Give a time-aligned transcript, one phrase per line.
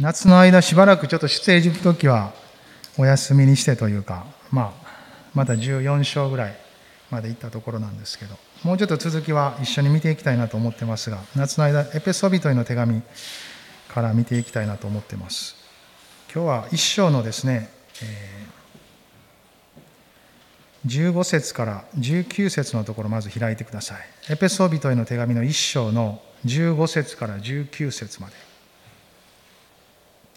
[0.00, 2.32] 夏の間しばらくちょっと出エジプト期は
[2.96, 4.88] お休みにしてというか、まあ、
[5.34, 6.56] まだ14章ぐらい
[7.10, 13.02] まで行ったところなんですけど、もうちょっと続きは一緒に見ていきたいなと思ってますが、夏の間、エペソビトへの手紙
[13.92, 15.54] から見ていきたいなと思ってます。
[16.32, 17.68] 今日は一章のですね、
[18.02, 23.98] えー、15節から19節のところまず開いてください。
[24.30, 28.49] エペソビトへの手紙の一章の15節から19節まで。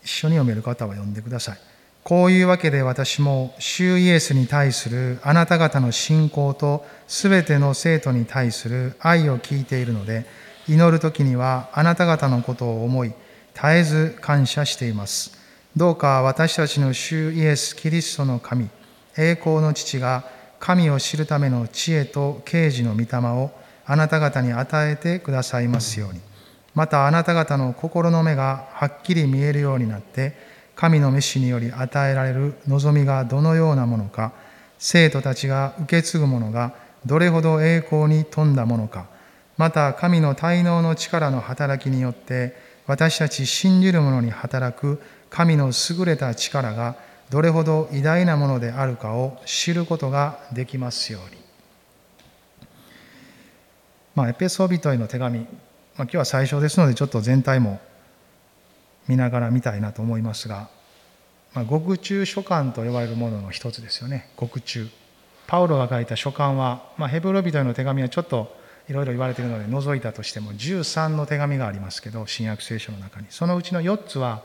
[0.03, 1.57] 一緒に読める方は読んでください。
[2.03, 10.25] こういうわけで私も、主イエスに対するあなた方の信仰とすべての生徒に対する愛を聞いているので、
[10.67, 13.13] 祈る時にはあなた方のことを思い、
[13.53, 15.37] 絶えず感謝しています。
[15.77, 18.69] どうか私たちの主イエス・キリストの神、
[19.17, 20.25] 栄光の父が
[20.59, 23.51] 神を知るための知恵と啓示の御霊を
[23.85, 26.19] あなた方に与えてくださいますように。
[26.75, 30.35] またあなた方の心の目がはっきり見えるようになって、
[30.75, 34.33] 神の召しにより与えられる望みがどのようなものか、
[34.79, 36.73] 生徒たちが受け継ぐものが
[37.05, 39.05] どれほど栄光に富んだものか、
[39.57, 42.55] また神の滞納の力の働きによって
[42.87, 44.99] 私たち信じる者に働く
[45.29, 46.95] 神の優れた力が
[47.29, 51.41] どれほど偉大なものであるかを知ることができますように。
[54.15, 55.47] まあ、エペソビトへの手紙
[55.95, 57.79] ま、今日は最初ですのでちょっと全体も
[59.07, 60.69] 見ながら見たいなと思いますが、
[61.53, 64.29] まあ、獄中書簡と呼ばれるものの一つですよね。
[64.35, 64.87] 獄中。
[65.45, 68.55] パウロが書いた書簡は、まあ、ヘブロ人への手紙はちょっと
[68.89, 73.27] いろいろ言われているので除いたとしても13の手紙がありますけど新約聖書の中に。
[73.29, 74.43] そのうちの4つは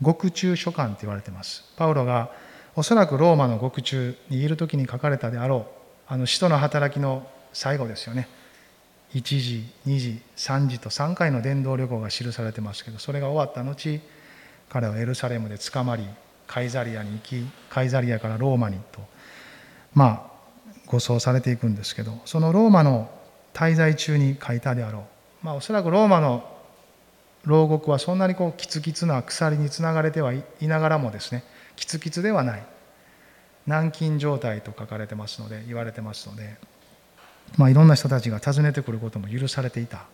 [0.00, 1.64] 獄中書簡と言われています。
[1.76, 2.30] パウロが
[2.74, 5.66] おそらくローマの獄中にいる時に書かれたであろ
[6.08, 8.28] うあの使徒の働きの最後ですよね。
[9.14, 14.00] 1時2時3時と3回の伝道旅行が記されてますけどそれが終わった後
[14.68, 16.06] 彼はエルサレムで捕まり
[16.46, 19.00] カイザリアに行きカイザリアからローマにと
[19.94, 20.36] まあ
[20.86, 23.10] 護送されていくんですけどそのローマの
[23.54, 25.06] 滞在中に書いたであろ
[25.42, 26.56] うまあおそらくローマの
[27.44, 31.44] 牢獄はそんなにこうキツキツな鎖につながれてはいながらもですね
[31.76, 32.66] キツキツではない
[33.66, 36.56] 軟禁状態と書かれてますので言われてますので
[37.56, 40.04] まあ、いろんな人たちが訪ねてくることも許されていた。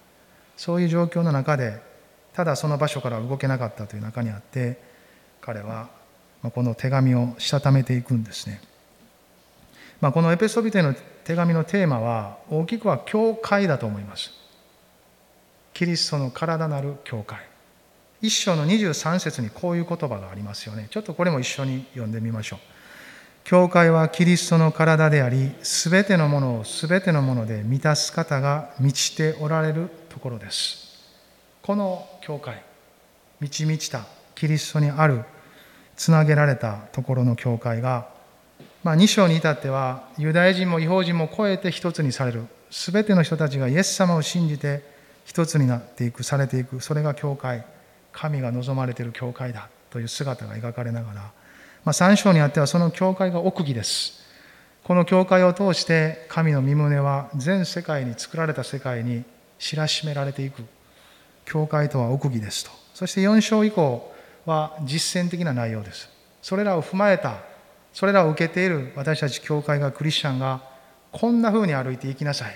[0.56, 1.80] そういう状況の中で
[2.34, 4.78] ただその場所から動けなかったという中にあって
[5.40, 5.88] 彼は
[6.54, 8.60] この手紙をしたためていくんですね、
[10.00, 10.94] まあ、このエペソビテの
[11.24, 14.32] 手紙のテーマは大きくは教会だと思います。
[15.72, 17.38] キリストの体なる教会。
[18.20, 20.88] 一章の23節にこういう言葉がありますよね。
[20.90, 22.58] ちょっとこれも一緒に読んでみましょう。
[23.44, 31.10] 教会はキリストの体であり、すべてのものをすべてのもので満たす方が満ちておられるところです。
[31.62, 32.62] この教会、
[33.40, 35.24] 満ち満ちたキリストにある、
[35.96, 38.08] つなげられたところの教会が、
[38.82, 42.46] まあ、2章に至っては、ユダヤ人も違法人も超えて一つにされる。
[42.70, 44.82] すべての人たちがイエス様を信じて
[45.24, 46.80] 一つになっていく、されていく。
[46.80, 47.64] それが教会。
[48.12, 51.32] 神が望まれている教会だという姿が描かれながら、
[51.84, 54.22] まあ、3章にあってはその教会が奥義です。
[54.84, 59.24] この教会を通して神の身旨は全世界に作られた世界に
[59.58, 60.64] 知らしめられていく。
[61.44, 62.70] 教会とは奥義ですと。
[62.94, 64.12] そして4章以降
[64.46, 66.08] は実践的な内容です。
[66.40, 67.36] それらを踏まえた、
[67.92, 70.60] それらを受けている私たち教会がクリスチャンが
[71.10, 72.54] こんな風に歩いていきなさい。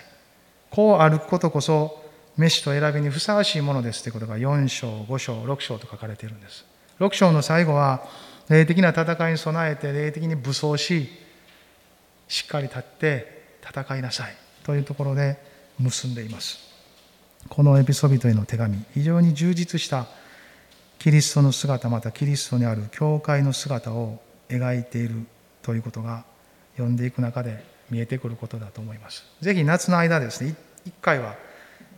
[0.70, 2.02] こう歩くことこそ
[2.36, 6.64] 飯と選びにふさわしいものですということが4章、5章、6章と書かれているんです。
[7.00, 8.02] 6章の最後は
[8.48, 11.08] 霊的な戦いに備えて霊的に武装し
[12.28, 14.34] しっかり立って戦いなさい
[14.64, 15.38] というところで
[15.78, 16.58] 結んでいます。
[17.48, 20.06] このエピソビトへの手紙非常に充実した
[20.98, 25.26] キリストの姿またキリストにある教会の姿を描いている
[25.62, 26.24] ということが
[26.72, 29.24] 読んでいく中で見えてくることだと思います。
[29.40, 30.54] ぜひ夏の間ですね
[30.86, 31.36] 1回は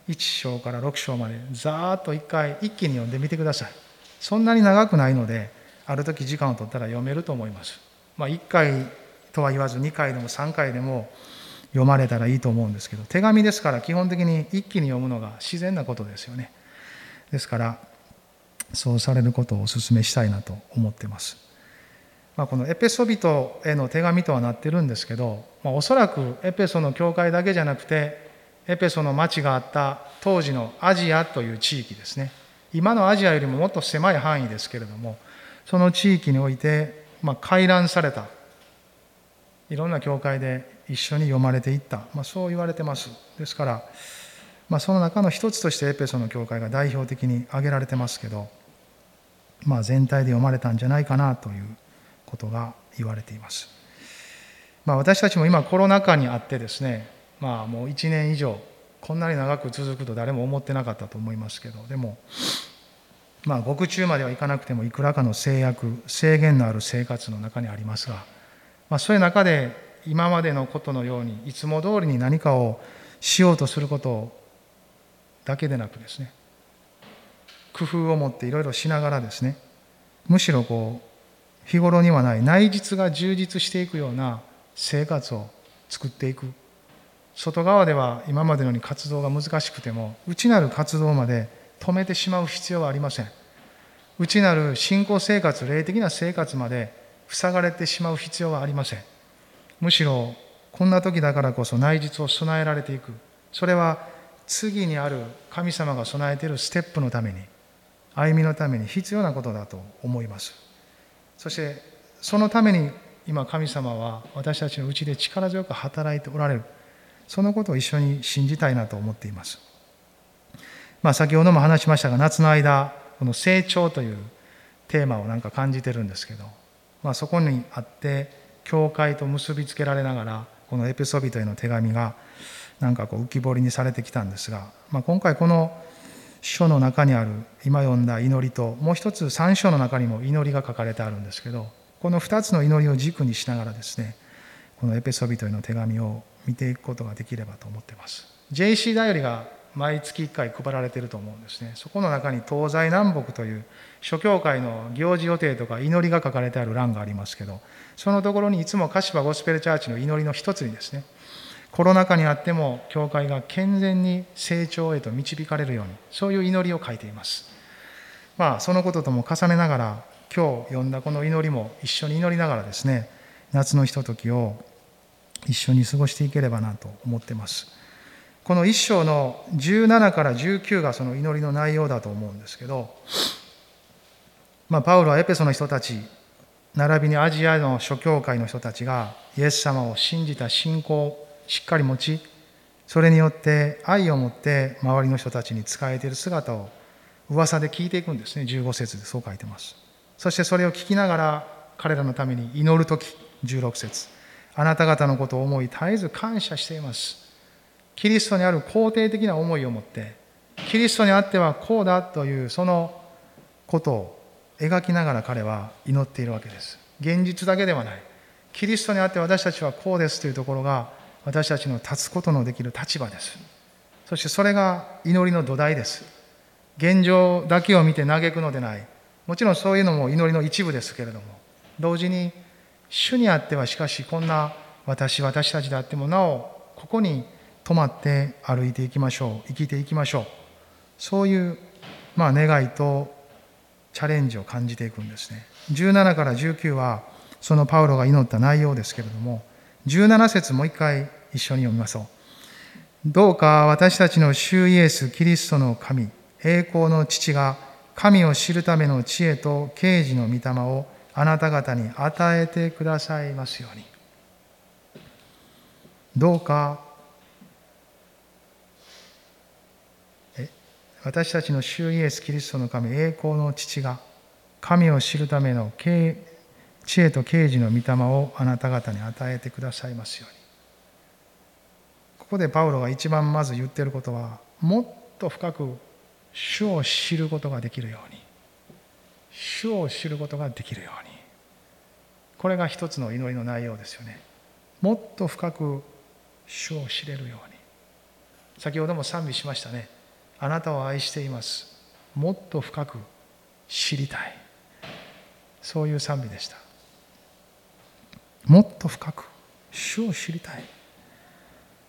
[0.07, 3.71] 1章から6章までざーっと1回一気に読んでみてください。
[4.19, 5.51] そんなに長くないので
[5.89, 7.79] ある時時間を取ったら読めると思います。
[8.15, 8.85] まあ、1回
[9.33, 11.09] とは言わず2回でも3回でも
[11.69, 16.51] 読まれたらいいと思うんですけど手紙ですから基本的に一気に読むのが自然なことですよね。
[17.31, 17.79] ですから
[18.71, 21.37] そうされることをお勧めしたいなと思ってます。
[22.37, 28.29] まあ、このエペソビトへの手紙とはなってるんですけど、まあ、おそらくエペソの教会だけじゃなくて
[28.67, 32.31] エペソの町があった当時のアジアという地域ですね
[32.71, 35.17] 今のアジアよりももっと狭い範囲ですけれども
[35.69, 38.25] その地域において、まあ、回覧された。
[39.69, 43.09] いろんな教会で一緒に読まれていった、まあ、そう言われてます。
[43.37, 43.83] ですから、
[44.67, 48.47] まあ、その中の一つとしてエペソの教会が代表的に挙げられてますけど
[49.65, 51.65] まあ、全体で読まれたんじゃないかなという
[52.25, 53.69] ことが言われています。
[54.85, 58.59] まあ、私たちも今コロナ禍にあってですね、まあ、もう1年以上
[59.01, 62.17] こんなに長く続くと誰も思ってなかったと思いますけどでも
[63.49, 68.23] まあ獄中まではいかなくてもいくらかの制約制限のある生活の中にありますが、
[68.91, 69.75] まあ、そういう中で
[70.05, 72.79] 今までのことのようにいつも通りに何かを
[73.19, 74.31] しようとすること
[75.45, 76.31] だけでなくですね
[77.73, 79.57] 工夫を持っていろいろしながらですね
[80.27, 84.41] むしろこう日頃にはない内実が充実していくような
[84.75, 85.49] 生活を
[85.89, 86.51] 作っていく。
[87.35, 91.47] 外側では今までのように活動が難しくても内なる活動まで
[91.79, 93.38] 止めてしまう必要はありません。
[94.19, 96.93] 内なる信仰生活霊的な生活まで
[97.27, 98.99] 塞がれてしまう必要はありません。
[99.81, 100.35] むしろ
[100.71, 103.13] こんな時だからこそ内実を備えられていく。
[103.51, 104.07] それは
[104.45, 107.39] 次にある神様が備えているステップのために
[108.13, 110.53] 歩みのために必要なことだと思います。
[111.37, 111.81] そして
[112.21, 112.91] そのために
[113.25, 116.63] 今神様は私たちのうちで力強く働いておられる。
[117.29, 119.59] そのことを一緒に信じたいなと思っています、
[121.03, 124.17] まあ、先ほども話しましたが夏の間この成長という
[124.87, 126.45] テーマをなんか感じてるんですけど、
[127.03, 128.31] まあ、そこにあって
[128.63, 132.15] 教会と結びつけられながらこのエペソビトへの手紙が
[132.79, 135.75] なんかこう浮き彫りにされてきたんですが、まあ、今回この
[136.41, 137.31] 書の中にある
[137.65, 141.67] 今読んだ祈りともう一つ3章の中にも祈りが書かれてあるんですけど
[141.99, 144.15] この2つの祈りを軸にしながらですね
[144.79, 148.25] このエペソビトへの手紙を見ていくことができればと思っています。
[148.53, 151.71] JC だよりが毎月1回配られてると思うんですね。
[151.75, 153.63] そこの中に東西南北という
[154.01, 157.61] 諸教会の行事予定とか祈りが書かれてある欄がありますけど
[157.95, 161.05] そのところにいつも柏ゴスペルチャーチの祈りの一つにですね
[161.71, 167.49] コロナ禍にあっても教会が健全に成長へと導かれるようにそういう祈りを書いています。
[168.37, 170.03] まあそのこととも重ねながら
[170.35, 173.09] 今日読んだこの祈りも一緒に祈りながらですね
[173.53, 174.55] 夏のひとときを
[175.47, 177.78] 一緒に過ごしていければなと思ってます。
[178.49, 182.89] この一章の17から19がその祈りの内容だと思うんですけど、
[184.69, 185.99] まあ、パウロはエペソの人たち
[186.73, 192.19] 並びにアジアの諸教会の人たちがイエス様を信じた信仰をしっかり持ち
[192.87, 196.69] それによって愛を持って周りの人たちに仕えている姿を
[197.29, 198.45] 噂で聞いていくんですね。
[198.45, 199.75] 15節でそう書いてます。
[200.17, 201.47] そしてそれを聞きながら
[201.77, 203.15] 彼らのために祈る時
[203.45, 204.07] 16節。
[204.55, 207.28] あなた方のことを思い絶えず感謝しています。
[207.99, 210.15] キリストにある肯定的な思いを持って
[210.69, 212.97] キリストにあってはこうだというその
[213.67, 214.19] ことを
[214.57, 216.79] 描きながら彼は祈っているわけです。
[217.01, 218.01] 現実だけではない。
[218.53, 220.89] キリストにあって私たちはこうですというところが
[221.25, 223.37] 私たちの立つことのできる立場です。
[224.05, 226.05] そしてそれが祈りの土台です。
[226.77, 228.87] 現状だけを見て嘆くのでない。
[229.27, 231.25] もちろんそういうのも祈りの一部ですけれども
[231.79, 232.31] 同時に
[232.89, 234.53] 主にあってはしかしこんな
[234.85, 237.25] 私私たちであってもなおここに
[237.69, 240.25] 止まって歩いていきましょう生きていきましょう。
[240.97, 241.59] そういう
[242.15, 243.13] まあ願いと
[243.93, 245.45] チャレンジを感じていくんですね。
[245.71, 247.03] 17から19は
[247.39, 249.43] そのパウロが祈った内容ですけれども
[249.85, 252.05] 17節もう一回一緒に読みましょう。
[253.05, 256.09] どうか私たちの主イエス・キリストの神
[256.43, 257.55] 栄光の父が
[257.93, 263.85] 神を知るための知恵と啓示の御霊をあなた方に与えてくださいますように。
[266.17, 266.88] どうか
[271.03, 273.99] 私たちの主イエス・キリストの神栄光の父が
[274.59, 280.39] 神を知るための知恵と啓示の御霊をあなた方に与えてくださいますように。
[282.17, 284.85] ここでパウロが一番まず言ってることはもっ
[285.17, 285.77] と深く
[286.33, 288.19] 主を知ることができるように。
[289.31, 291.11] 主を知ることができるように。
[292.37, 294.19] これが一つの祈りの内容ですよね。
[294.81, 295.81] もっと深く
[296.45, 297.55] 主を知れるように。
[298.57, 299.98] 先ほども賛美しましたね。
[300.39, 301.75] あなたを愛しています。
[302.15, 302.97] もっと深く
[303.67, 304.37] 知りたい。
[305.61, 306.57] そういう賛美でした。
[308.45, 309.25] もっと深く
[309.71, 310.63] 主を知りたい。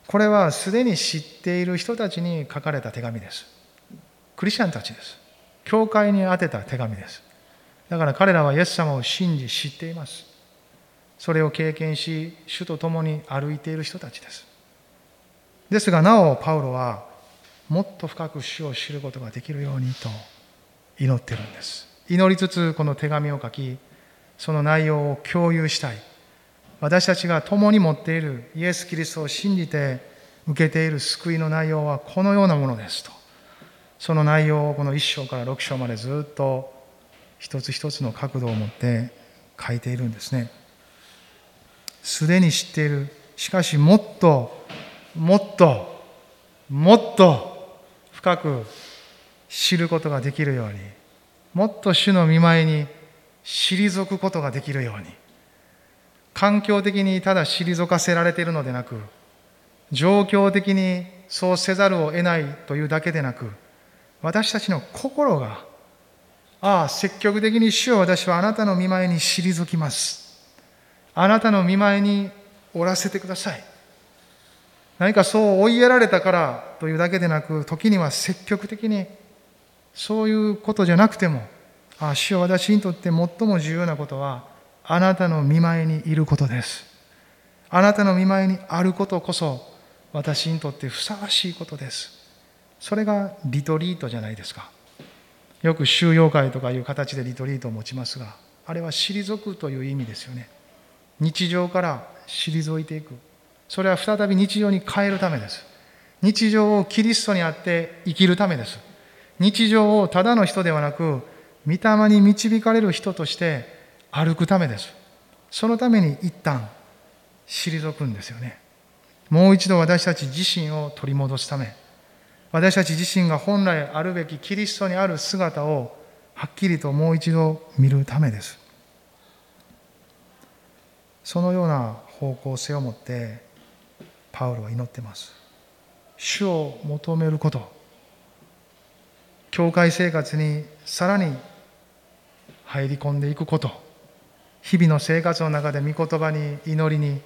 [0.07, 3.47] これはすでに知っている人たちに書かれた手紙です。
[4.37, 5.19] クリスチャンたちです。
[5.64, 7.23] 教会に宛てた手紙です。
[7.88, 10.26] だから彼らはイエス様を信じ知っています。
[11.19, 14.47] それを経験し主と共に歩いている人たちです。
[15.69, 17.10] ですがなおパウロは
[17.71, 20.09] もっと深く主を知ることができるようにと
[20.99, 21.87] 祈ってるんです。
[22.09, 23.79] 祈りつつこの手紙を書き
[24.37, 25.97] その内容を共有したい。
[26.81, 30.00] 私たちが共に持っているイエス・キリストを信じて
[30.49, 33.12] 受けている救いの内容はこのようなものですと。
[34.00, 36.73] その内容をこの1章から6章までずっと
[37.39, 39.12] 一つ一つの角度を持って
[39.65, 40.50] 書いているんですね。
[42.03, 43.15] すでに知っている。
[43.37, 44.67] しかしもっと
[45.15, 46.03] もっと
[46.69, 47.50] もっと
[48.21, 48.67] 深く
[49.49, 50.79] 知ることができるように
[51.55, 52.87] もっと主の見舞いに
[53.43, 55.07] 退くことができるように
[56.35, 59.00] 環境的にただ退かせられているのでなく
[59.91, 63.50] 状況的にそうせざるを得ないというだけでなく
[64.21, 65.65] 私たちの心が
[66.61, 70.47] ああ積極的に主を私はあなたの見舞いに退きます。
[71.15, 72.31] あなたの見舞いに
[72.75, 73.70] おらせてください。
[75.00, 79.07] 何かそう追いやられたからというだけでなく時には積極的に
[79.95, 81.40] そういうことじゃなくても
[81.99, 83.12] ああ主は私にとって最
[83.49, 84.45] も重要なことは
[84.85, 86.85] あなたの見舞いにいることです。
[87.71, 89.66] あなたの見舞いにあることこそ
[90.12, 92.19] 私にとってふさわしいことです。
[92.78, 94.71] それがリトリートじゃないですか。
[95.62, 100.50] よく収容会とかいう形でリトリートを持ちますがあれは退くという意味ですよね。
[101.21, 103.14] 日常から退いていく。
[103.71, 105.65] それは再び日常に変えるためです。
[106.23, 108.81] 日常をキリストにあって生きるためです。
[109.39, 111.23] 日常をただの人ではなく
[111.69, 113.65] 御霊に導かれる人として
[114.11, 114.93] 歩くためです。
[115.53, 116.69] そのために一旦
[117.47, 118.59] 退くんですよね。
[119.29, 121.73] もう一度私たち自身を取り戻すため。
[122.50, 125.97] 私たち自身が本来あるべきキリストにある姿を
[126.35, 128.59] はっきりともう一度見るためです。
[131.23, 133.49] そのような方向性を持って
[134.32, 135.32] パウロは祈ってます。
[136.16, 137.72] 主を求めること。
[139.50, 141.37] 教会生活にさらに
[142.64, 143.70] 入り込んでいくこと。
[144.62, 147.20] 日々の生活の中で御言葉に祈りに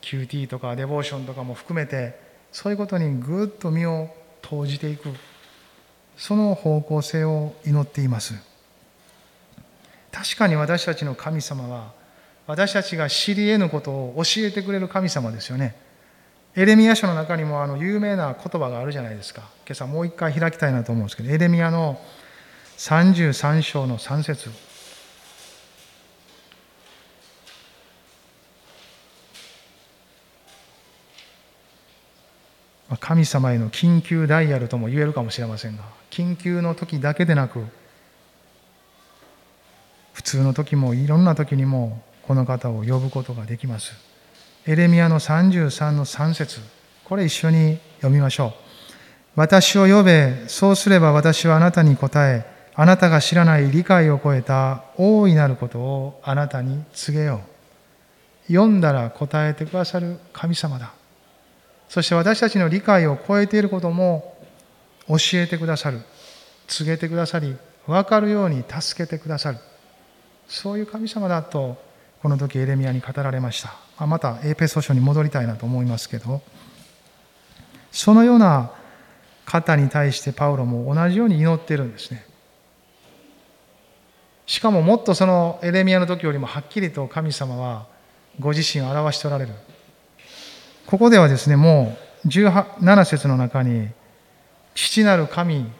[0.00, 2.18] QT とかデボーションとかも含めて
[2.50, 4.08] そういうことにぐっと身を
[4.40, 5.10] 投じていく。
[6.16, 8.34] その方向性を祈っています。
[10.10, 11.92] 確かに私たちの神様は
[12.46, 15.74] 私たちが知り得ぬことを教えてくれる神様ですよね。
[16.54, 19.42] エレミア書の中にもあの有名な言葉があるじゃないですか。
[19.66, 21.98] 今朝もう一回開きたいなと思うんですけどエレミアの
[22.76, 24.50] 33章の3節。
[33.00, 37.64] 神様への緊急ダイヤルとも言えるかもしれませんが緊急の時だけでなく
[40.12, 44.11] 普通の時もいろんな時にもこの方を呼ぶことができます。
[44.64, 46.60] エレミアの33の3節
[47.04, 48.52] これ一緒に読みましょう。
[49.34, 57.40] 私を呼べそうすれば私はあなたに答えあなたが知らない理解を超えた大いなることをあなたに告げよ
[58.48, 58.52] う。
[58.52, 60.92] 読んだら答えてくださる神様だ。
[61.88, 64.36] そして私たちの理解を超えていることも
[65.08, 66.00] 教えてくださる。
[66.68, 69.58] 告げてくださり分かるように助けてくださる。
[70.46, 71.76] そういう神様だと
[72.22, 74.06] この時エレミアに語られました。
[74.06, 76.40] またエーペソ書に戻りたいなと思いますけど。
[77.90, 78.70] そのような
[79.44, 82.24] 方に対してパウロも同じように祈ってるんですね。
[84.46, 87.86] しかももっとそのエレミアの時よりもはっきりと神様は
[88.40, 89.52] ご自身を表しておられる。
[90.86, 93.88] ここではですね、もう17節の中に、
[94.74, 95.70] 父なる神、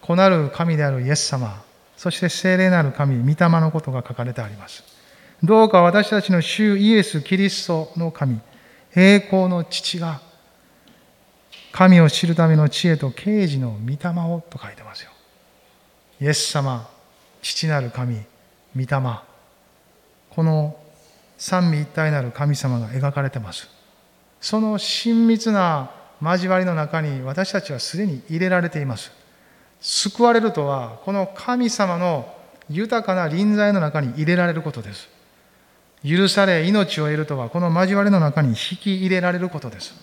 [0.00, 1.62] 子なる神であるイエス様、
[1.96, 4.95] そして聖霊なる神、御霊のことが書かれてあります。
[5.46, 8.40] どうか私たちの主イエス・キリストの神、
[8.94, 10.20] 栄光の父が、
[11.72, 15.10] 神を知るための知恵と啓示の御霊をと書いてますよ。
[16.20, 16.88] イエス様、
[17.40, 18.16] 父なる神、
[18.74, 18.86] 御霊、
[20.30, 20.76] この
[21.38, 23.68] 三位一体なる神様が描かれてます。
[24.40, 25.90] その親密な
[26.22, 29.12] 交わりの中に私たちはすでに入れられています
[29.80, 32.32] 救われるとはこの神様の
[32.70, 35.08] 豊かな臨在の中に入れられることです
[36.04, 39.94] 許され命を得るとはこの交わりの中に引き入れられることです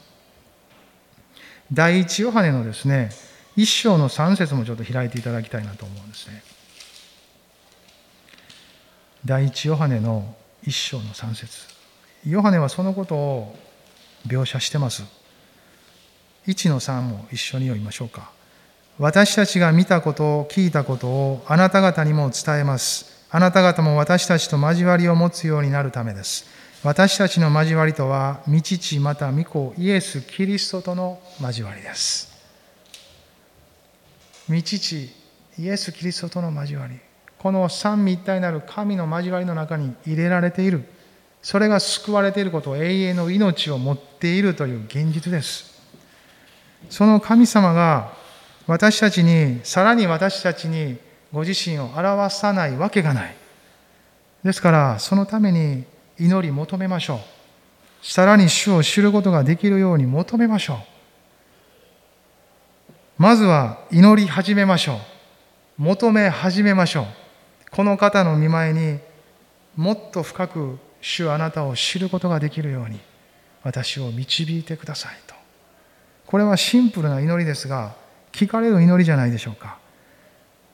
[1.71, 3.09] 第一ヨハネのですね
[3.55, 6.43] 一章の三節もちょっと開いていただきたいなと思うんですね
[9.25, 11.73] 第一ヨハネの一章の三節
[12.25, 13.55] ヨハネはそのことを
[14.27, 15.03] 描写してます。
[16.47, 18.31] 1の3も一緒に読みましょうか。
[18.99, 23.12] 私たちが見たことを聞いたことをあなた方にも伝えます。
[23.35, 26.45] あなた方も私たちと交わりを持つようになるためです。
[26.83, 32.31] 私たちの交わりとは、御父また御子イエス・キリストとの交わりです。
[34.47, 35.09] 御父
[35.57, 36.99] イエス・キリストとの交わり。
[37.39, 40.83] この三位一体なる神の交わりの中に入れられている。
[41.41, 45.81] それが救われていること永遠の命を持っているという現実です。
[46.87, 48.13] その神様が
[48.67, 50.99] 私たちに、さらに私たちに
[51.33, 53.35] ご自身を表さないわけがない。
[54.43, 55.83] ですからそのために
[56.19, 58.05] 祈り求めましょう。
[58.05, 60.77] さらに主を知ることができるように求めましょう。
[63.17, 64.97] まずは祈り始めましょう。
[65.77, 67.05] 求め始めましょう。
[67.71, 68.99] この方の見舞いに
[69.75, 72.99] もっと深く主あなたを知ることができるように
[73.63, 75.33] 私を導いてくださいと。
[76.27, 77.95] これはシンプルな祈りですが
[78.31, 79.82] 聞かれる祈りじゃないでしょうか。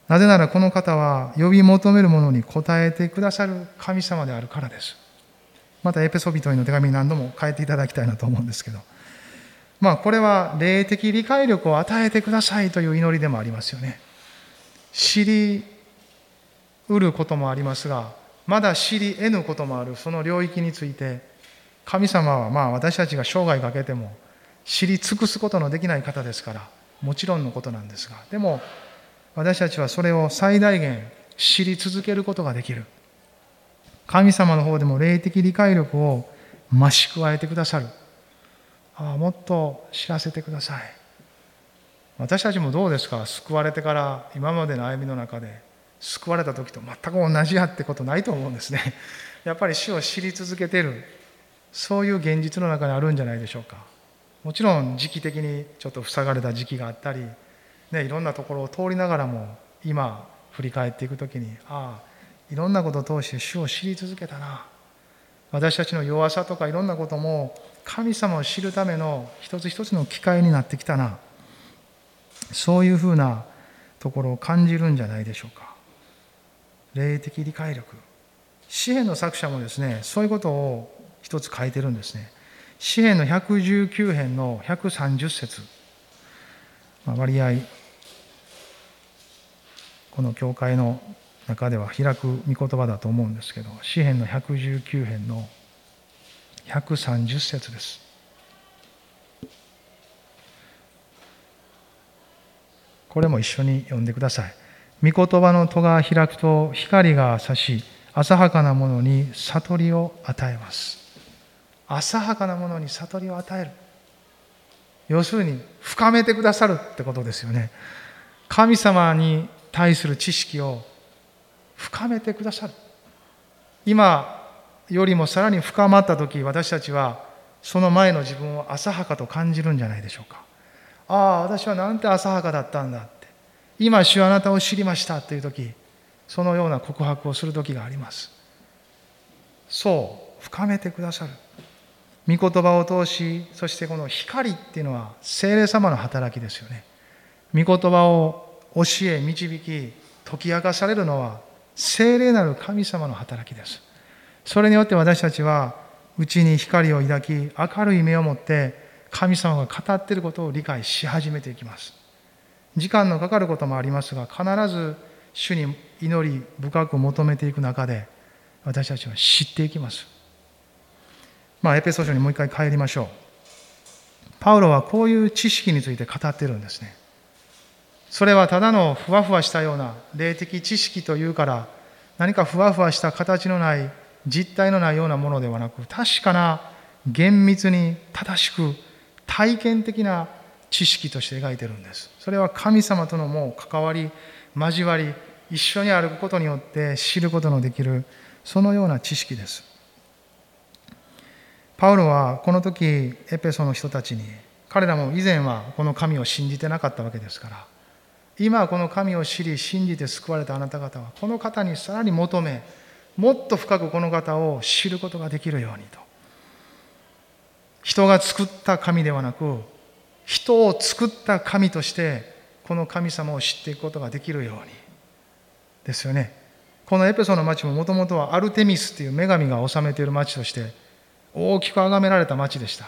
[0.10, 4.98] なぜならこの方は呼び求めるものに応えてくださる神様であるからです。
[5.84, 8.80] またエペソビトへの手紙何度も変えていただきたいなと思うんですけど。
[9.80, 14.00] まあこれは霊的理解力を与えてくださいという祈りでもありますよね。
[14.92, 15.64] 知り
[16.90, 18.12] うることもありますが
[18.48, 19.96] まだ知り得ぬこともある。
[19.96, 21.22] その領域について
[21.86, 24.12] 神様はまあ私たちが生涯かけても
[24.66, 26.68] 知り尽くすことのできない方ですから
[27.02, 28.16] もちろんのことなんですが。
[28.32, 28.60] でも
[29.40, 31.02] 私たちはそれを最大限
[31.38, 32.84] 知り続けることができる。
[34.06, 36.30] 神様の方でも霊的理解力を
[36.74, 37.86] 増し加えてくださる。
[38.98, 40.82] ああもっと知らせてください。
[42.18, 43.26] 私たちもどうですか？
[43.26, 45.62] 救われてから今までの歩みの中で
[46.02, 48.94] 救われた時と全く同じやってことないと思うんですね。
[49.46, 51.06] やっぱり死を知り続けてる。
[51.72, 53.78] そういう現実の中にあるんじゃないでしょうか。
[54.44, 57.24] もちろん時期的にちょっと塞がれた時期があったり、
[57.92, 62.10] ね、いろんなところを通りながらも今振り返っていく時にああ
[62.52, 64.66] いろんなことを通して主を知り続けたな。
[65.52, 71.18] 私たちの弱さとかいろんなことも神様を知るための一つ一つの機会になってきたな。
[72.52, 73.46] そういうふうな
[74.00, 75.76] ところを感じるんじゃないでしょうか。
[76.94, 77.96] 霊的理解力。
[78.68, 82.32] 詩篇の作者もですねそういうことを一つ書いてるんですね。
[82.80, 85.62] 詩篇の119編の130節、
[87.06, 87.54] まあ、割合
[90.20, 91.00] この教会の
[91.48, 95.48] 中では開く御言葉だと思うんですけど詩篇の119編の
[96.68, 98.02] 130節です。
[103.08, 104.54] これも一緒に読んでください。
[105.10, 107.82] 御言葉の戸が開くと光が差し
[108.14, 110.98] 浅はかなものに悟りを与えます。
[111.88, 113.72] 浅はかなものに悟りを与える。
[115.08, 117.72] 要するに深めてくださるってことですよね。
[118.50, 120.82] 神様に対する知識を
[121.76, 122.74] 深めてくださる。
[123.86, 124.40] 今
[124.90, 127.24] よりもさらに深まった時私たちは
[127.62, 130.44] その前の自分を浅はかと感じるんじゃないでしょうか。
[131.08, 133.28] ああ私はなんて浅はかだったんだって。
[133.80, 135.72] 今主あなたを知りましたという時
[136.28, 138.32] そのような告白をする時があります。
[139.70, 141.32] そう深めてくださる。
[142.28, 146.84] 御言葉を通しそしてこの光っていうのは精霊様の働きですよね。
[147.54, 148.49] 御言葉を
[148.84, 149.94] 教え導き
[150.26, 151.42] 解き明かされるのは
[151.76, 153.82] 精霊なる神様の働きです
[154.46, 155.76] それによって私たちは
[156.18, 158.76] 内に光を抱き明るい目を持って
[159.12, 161.94] 神様が語っていることを理解し始めていきます
[162.78, 164.96] 時間のかかることもありますが必ず
[165.34, 168.08] 主に祈り深く求めていく中で
[168.64, 170.06] 私たちは知っていきます。
[171.62, 173.08] まあ、エペソ書にもう一回帰りましょう。
[174.40, 176.96] パウロはこういう知識について語ってるんですね。
[178.10, 181.68] それはただのふわふわしたような霊的知識というから
[182.18, 183.90] 何かふわふわした形のない
[184.28, 186.62] 実体のないようなものではなく確かな
[187.08, 188.76] 厳密に正しく
[189.26, 190.28] 体験的な
[190.70, 192.12] 知識として描いてるんです。
[192.20, 194.12] それは神様とのもう関わり
[194.56, 195.14] 交わり
[195.50, 198.06] 一緒に歩くことによって知ることのできる
[198.44, 199.64] そのような知識です。
[201.78, 204.24] パウロはこの時エペソの人たちに
[204.68, 207.66] 彼らも以前はこの神を信じてなかったわけですから
[208.40, 212.64] 今この神を知り信じて救われたあなた方はこの方にさらに求め
[213.18, 216.00] もっと深くこの方を知ることができるようにと。
[217.84, 219.60] 人が作った神ではなく
[220.26, 224.72] 人を作った神としてこの神様を知っていくことができるように。
[225.84, 226.38] ですよね。
[226.86, 230.72] このエペソの町ももともとはアルテミスという女神が治めている町として
[231.34, 232.86] 大きく崇められた町でした。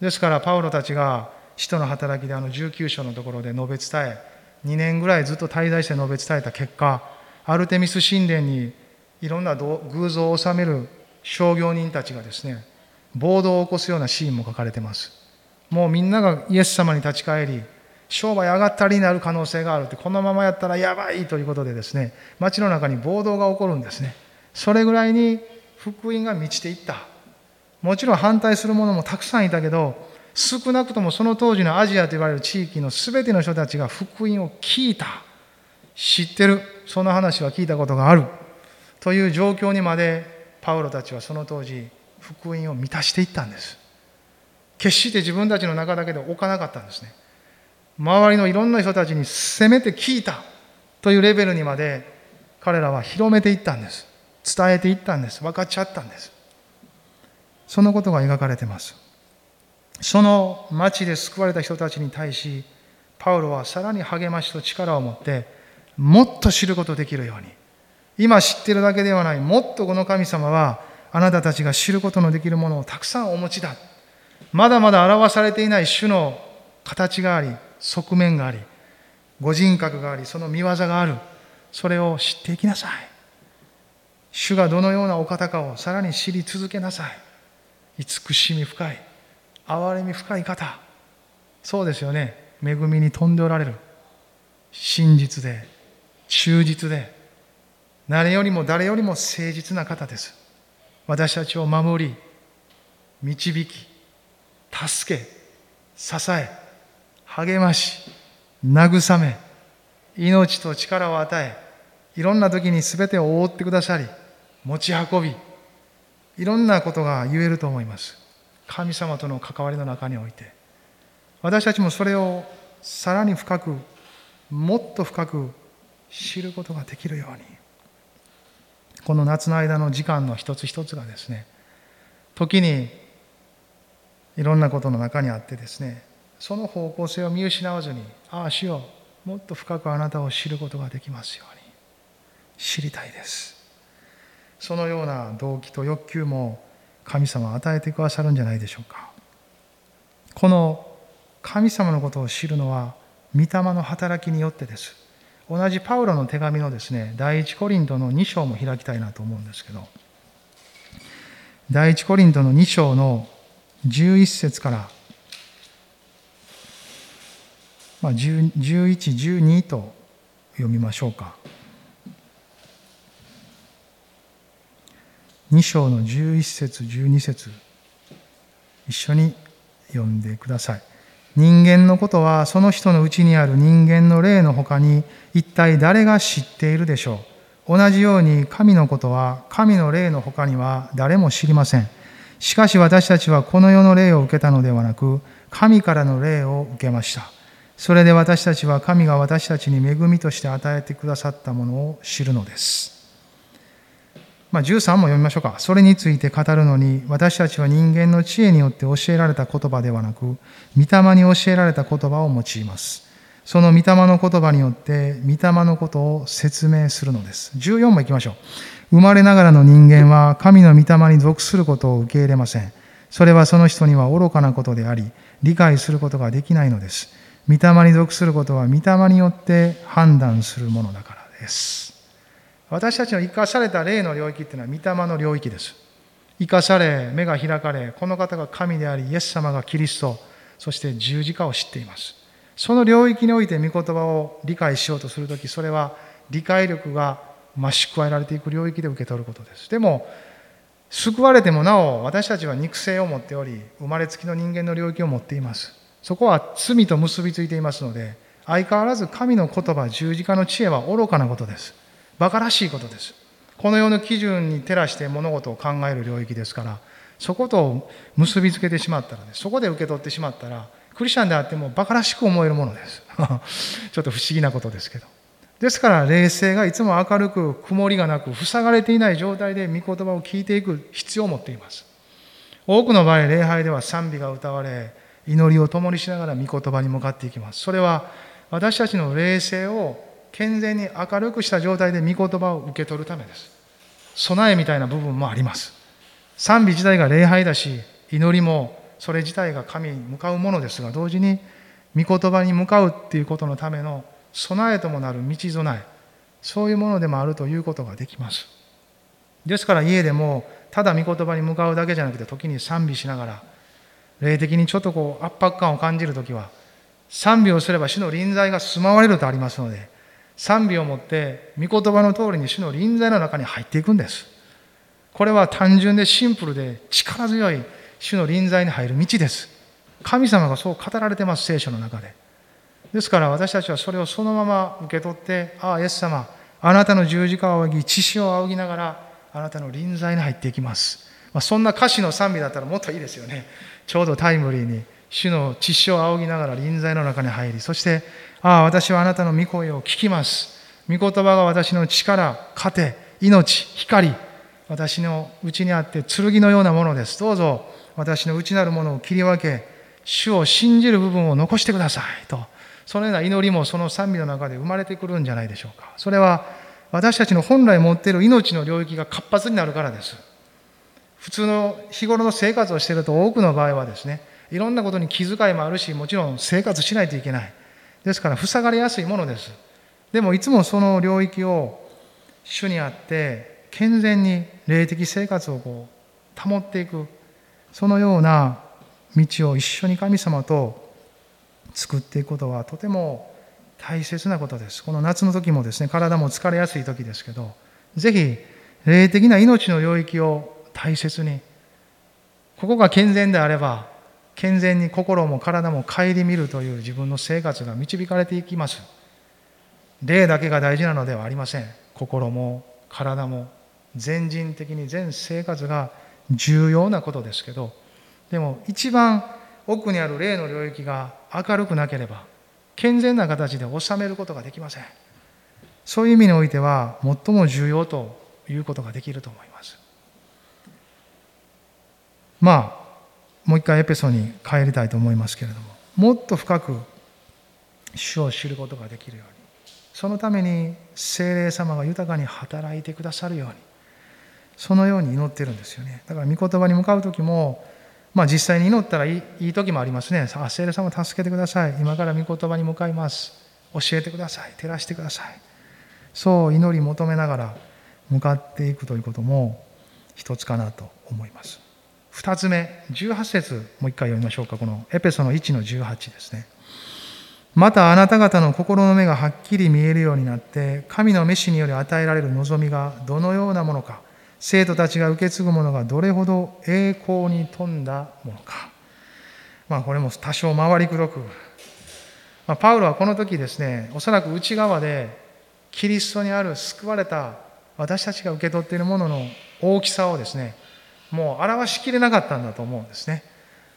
[0.00, 4.33] ですからパウロたちが使徒の働きであの19章のところで述べ伝え
[4.64, 7.02] 2年ぐらいずっと滞在して述べ伝えた結果
[7.44, 8.72] アルテミス神殿に
[9.20, 10.88] いろんな偶像を治める
[11.22, 12.64] 商業人たちがですね
[13.14, 15.12] 暴動を起こすようなシーンも書かれてます。
[15.70, 17.62] もうみんながイエス様に立ち返り
[18.08, 24.14] 商売上がったりになる可能性があるってこのままやったらやばいということでですね街の中に暴動が起こるんですね。
[24.52, 25.40] それぐらいに
[25.78, 26.96] 福音が満ちていった。
[27.82, 29.94] もちろん反対する者もたくさんいたけど
[30.34, 35.06] 少なくともその当時のアジアと言われる地域の全ての人たちが福音を聞いた。
[35.94, 36.60] 知ってる。
[36.86, 38.24] その話は聞いたことがある。
[39.00, 41.88] という状況にまでパウロたちはその当時
[42.20, 43.78] 福音を満たしていったんです。
[44.76, 47.14] 決して自分たちの中だけで置かなかったんですね。
[47.98, 50.42] 周りのいろんな人たちにせめて聞いた。
[51.00, 52.02] というレベルにまで
[52.60, 54.06] 彼らは広めていったんです。
[54.56, 55.42] 伝えていったんです。
[55.42, 56.32] 分かっちゃったんです。
[57.66, 58.96] そのことが描かれています。
[60.04, 62.62] その町で救われた人たちに対し
[63.18, 65.46] パウロはさらに励ましと力を持って
[65.96, 67.48] もっと知ることできるように。
[68.18, 73.76] 今知ってるだけではないもっとこの神様はあなたたちが知ることのできるものをたくさんお持ちだ。
[74.52, 76.38] まだまだ表されていない種の
[76.84, 78.58] 形があり側面があり
[79.40, 81.14] ご人格がありその見業がある。
[81.72, 82.90] それを知っていきなさい。
[84.32, 88.02] 主がどのようなお方かをさらに知り続けなさい。
[88.02, 89.13] 慈しみ深い。
[89.66, 90.78] 憐れみ深い方。
[91.62, 92.54] そうですよね。
[92.62, 93.74] 恵みに富んでおられる。
[94.72, 95.66] 真実で
[96.28, 97.14] 忠実で
[98.08, 100.34] 誰よりも誰よりも誠実な方です。
[101.06, 102.14] 私たちを守り
[103.22, 103.86] 導き
[104.70, 105.26] 助け
[105.96, 106.48] 支え
[107.24, 108.10] 励まし
[108.66, 109.36] 慰め
[110.16, 114.06] 命と力を与えいろんな時に全てを覆ってくださり
[114.64, 115.36] 持ち運び
[116.38, 118.23] いろんなことが言えると思います。
[118.66, 120.52] 神様との関わりの中において
[121.42, 122.44] 私たちもそれを
[122.80, 123.76] さらに深く
[124.50, 125.50] もっと深く
[126.10, 127.42] 知ることができるように
[129.04, 131.46] この夏の間の時間の一つ一つがですね
[132.34, 132.88] 時に
[134.36, 136.02] いろんなことの中にあってですね
[136.38, 138.82] その方向性を見失わずにああしよ
[139.26, 141.62] うもっと深くあなたを知ることができますように
[142.58, 143.54] 知りたいです。
[144.58, 146.62] そのような動機と欲求も
[147.04, 149.10] 神様は与えてくださるんじゃないでしょうか。
[150.34, 150.86] この
[151.42, 152.94] 神様のことを知るのは
[153.34, 154.96] 御霊の働きによってです。
[155.48, 159.86] 同じパウロの手紙のですね第一コリントの2章も開きたいなと思うんですけど。
[161.70, 163.26] 第一コリントの2章の
[163.86, 164.88] 11節から
[168.04, 169.94] まあ、11、12と
[170.52, 171.36] 読みましょうか。
[175.54, 177.48] 2章の11節12節
[178.88, 179.34] 一緒に
[179.88, 180.82] 読んでください。
[181.36, 187.20] 人間のことはその人のうちにある人間の霊のほかに一体誰が知っているでしょ
[187.68, 187.78] う。
[187.78, 191.88] 同じように神のことは神の霊のほかには誰も知りません。
[192.40, 197.30] しかし私たちはこの世の霊を受けたのではなく神からの霊を受けました。
[197.76, 202.93] それで私たちは神が私たちに恵みとして与えてくださったものを知るのです。
[204.54, 205.56] まあ、13も読みましょうか。
[205.58, 210.36] それについて語るのに、私たちは人間の知恵によって教えられた言葉ではなく、御
[210.76, 213.02] 霊に教えられた言葉を用います。
[213.44, 217.50] その御霊の言葉によって、御霊のことを説明するのです。
[217.56, 218.34] 14も行きましょう。
[218.90, 222.72] 生まれながらの人間は神の御霊に属することを受け入れません。
[223.10, 225.10] それはその人には愚かなことであり、
[225.42, 227.12] 理解することができないのです。
[227.48, 231.93] 御霊に属することは御霊によって判断するものだからです。
[232.70, 235.74] 私たちの生かされた霊の領域っていうのは御霊の領域です。
[236.38, 240.18] 生かされ、目が開かれ、この方が神であり、イエス様がキリスト、
[240.58, 242.14] そして十字架を知っています。
[242.56, 245.96] その領域において御言葉を理解しようとするとき、それは
[246.30, 247.20] 理解力が
[247.56, 249.70] 増し加えられていく領域で受け取ることです。
[249.70, 250.06] でも、
[250.90, 255.72] 救われてもなお私たちは肉声を持っており、生まれつきの人間の領域を持っています。
[256.02, 261.74] そこは罪と結びついていますので、相変わらず神の言葉、十字架の知恵は愚かなことです。
[262.18, 263.14] 馬鹿らしいことです。
[263.58, 266.78] この世の基準に照らして物事を考える領域ですから、
[267.18, 273.02] そこと結びつけてしまったら、ね、そこで受け取ってしまったら、クリスチャンであっても馬鹿らしく思えるものです。
[273.92, 275.06] ちょっと不思議なことですけど。
[275.60, 281.86] ですから、冷静がいつも明るく、曇りがなく、塞がれていない状態で御言葉を聞いていく必要を持っています。
[282.66, 284.92] 多くの場合、礼拝では賛美が歌われ、
[285.26, 287.60] 祈りを共にしながら御言葉に向かっていきます。
[287.60, 288.10] それは
[288.50, 293.52] 私たちの霊性を健全に明るくした状態で御言葉を受け取るためです。
[294.16, 295.72] 備えみたいな部分もあります。
[296.36, 297.78] 賛美自体が礼拝だし、
[298.10, 301.38] 祈りもそれ自体が神に向かうものですが、同時に
[301.94, 305.86] 御言葉に向かうっていうことのための備えともなる道備え、
[306.42, 308.48] そういうものでもあるということができます。
[309.46, 313.42] ですから家でもただ御言葉に向かうだけじゃなくて時に賛美しながら
[314.20, 316.50] 霊的にちょっとこう圧迫感を感じるときは、
[317.08, 319.93] 賛美をすれば主の臨在が住まわれるとありますので、
[320.36, 324.26] 賛美をもって、御言葉の通りに主の臨在の中に入っていくんです。
[325.12, 327.62] これは単純でシンプルで力強い
[328.00, 329.48] 主の臨在に入る道です。
[330.02, 332.24] 神様がそう語られてます、聖書の中で。
[332.94, 336.28] ですから私たちはそれをそのまま受け取ってああイエス様
[336.60, 343.46] あなたの十字架を仰ぎ血潮を仰ぎながらあなたの臨在に入っていきます、まあ、そんな歌詞の賛美だったらもっといいですよね
[343.88, 348.02] ちょうどタイムリーに主の血潮を仰ぎながら臨在の中に入りそして
[348.42, 350.58] ああ私はあなたの御声を聞きます。
[350.88, 354.12] 御言葉が私の力糧命光
[354.68, 357.20] 私のうちにあって剣のようなものです。
[357.20, 359.64] どうぞ私の内なるものを切り分け
[360.04, 362.26] 主を信じる部分を残してください。
[362.26, 362.40] と
[362.84, 365.92] そのような祈りもその賛美の中で生まれてくるんじゃないでしょうか。
[365.96, 366.44] それは
[366.90, 370.16] 私たちの本来持っている命の領域が活発になるからです。
[371.18, 377.52] 普通の日頃の生活をしていると多くの場合はですねいろんなことに気遣いもあるしもちろん生活しないといけない
[378.04, 379.52] ですから塞がれやすいものです
[380.12, 381.80] でもいつもその領域を
[382.44, 385.88] 主にあって健全に霊的生活をこ
[386.36, 387.06] う保っていく
[387.72, 388.60] そのような
[389.16, 390.92] 道を一緒に神様と
[391.72, 393.34] 作っていくことはとても
[393.78, 394.82] 大切なことです。
[394.82, 397.52] この夏の時もですね、体も疲れやすい時ですけど、
[397.96, 398.36] ぜひ
[398.86, 401.40] 霊的な命の領域を大切に、
[402.56, 403.88] ここが健全であれば、
[404.34, 408.82] 健全に心も体も顧みるという自分の生活が導かれていきます。
[410.02, 411.64] 霊だけが大事なのではありません。
[411.94, 413.48] 心も体も
[413.96, 415.90] 全人的に全生活が
[416.30, 417.72] 重要なことですけど、
[418.30, 419.24] でも一番
[419.66, 422.24] 奥にある霊の領域が明るくなければ
[422.76, 424.84] 健全な形で収めることができません
[425.84, 428.18] そういう意味においては最も重要と
[428.48, 429.78] いうことができると思います
[432.40, 432.83] まあ
[433.44, 436.78] もう一回エペソに帰りたいと思いますけれどももっと深く
[437.94, 439.34] 主を知ることができるように
[439.92, 443.54] そのために精霊様が豊かに働いてくださるように
[444.56, 447.64] そのように祈ってるんですよねだから御言葉に向かう時も
[448.14, 450.28] まあ、実際に祈ったらいいいい時もありますね。
[450.36, 451.74] あ、聖霊様助けてください。
[451.80, 453.32] 今から御言葉に向かいます。
[453.72, 454.52] 教えてください。
[454.56, 455.40] 照らしてください。
[456.14, 457.56] そう祈り求めながら
[458.08, 459.64] 向かっていくということも
[460.14, 461.63] 一つかなと思います。
[462.14, 464.56] 二つ目、18節もう一回読みましょうか。
[464.56, 466.46] このエペソの1の18ですね。
[467.56, 474.00] またあなた方の心の目がはっきり見えるようになって、神の召しにより与えられる望みがどのようなものか、
[474.38, 478.70] 生徒たちが受け継ぐものがどれほど栄光に富んだものか。
[479.68, 481.18] まあ、これも多少回りくどく。
[482.46, 485.18] まあ、パウロはこの時ですね、おそらく内側で
[485.72, 487.34] キリストにある救われた
[487.76, 489.26] 私たちが受け取っているものの
[489.60, 490.54] 大きさをですね、
[491.14, 493.22] もう表しきれなかったんだと思うんですね。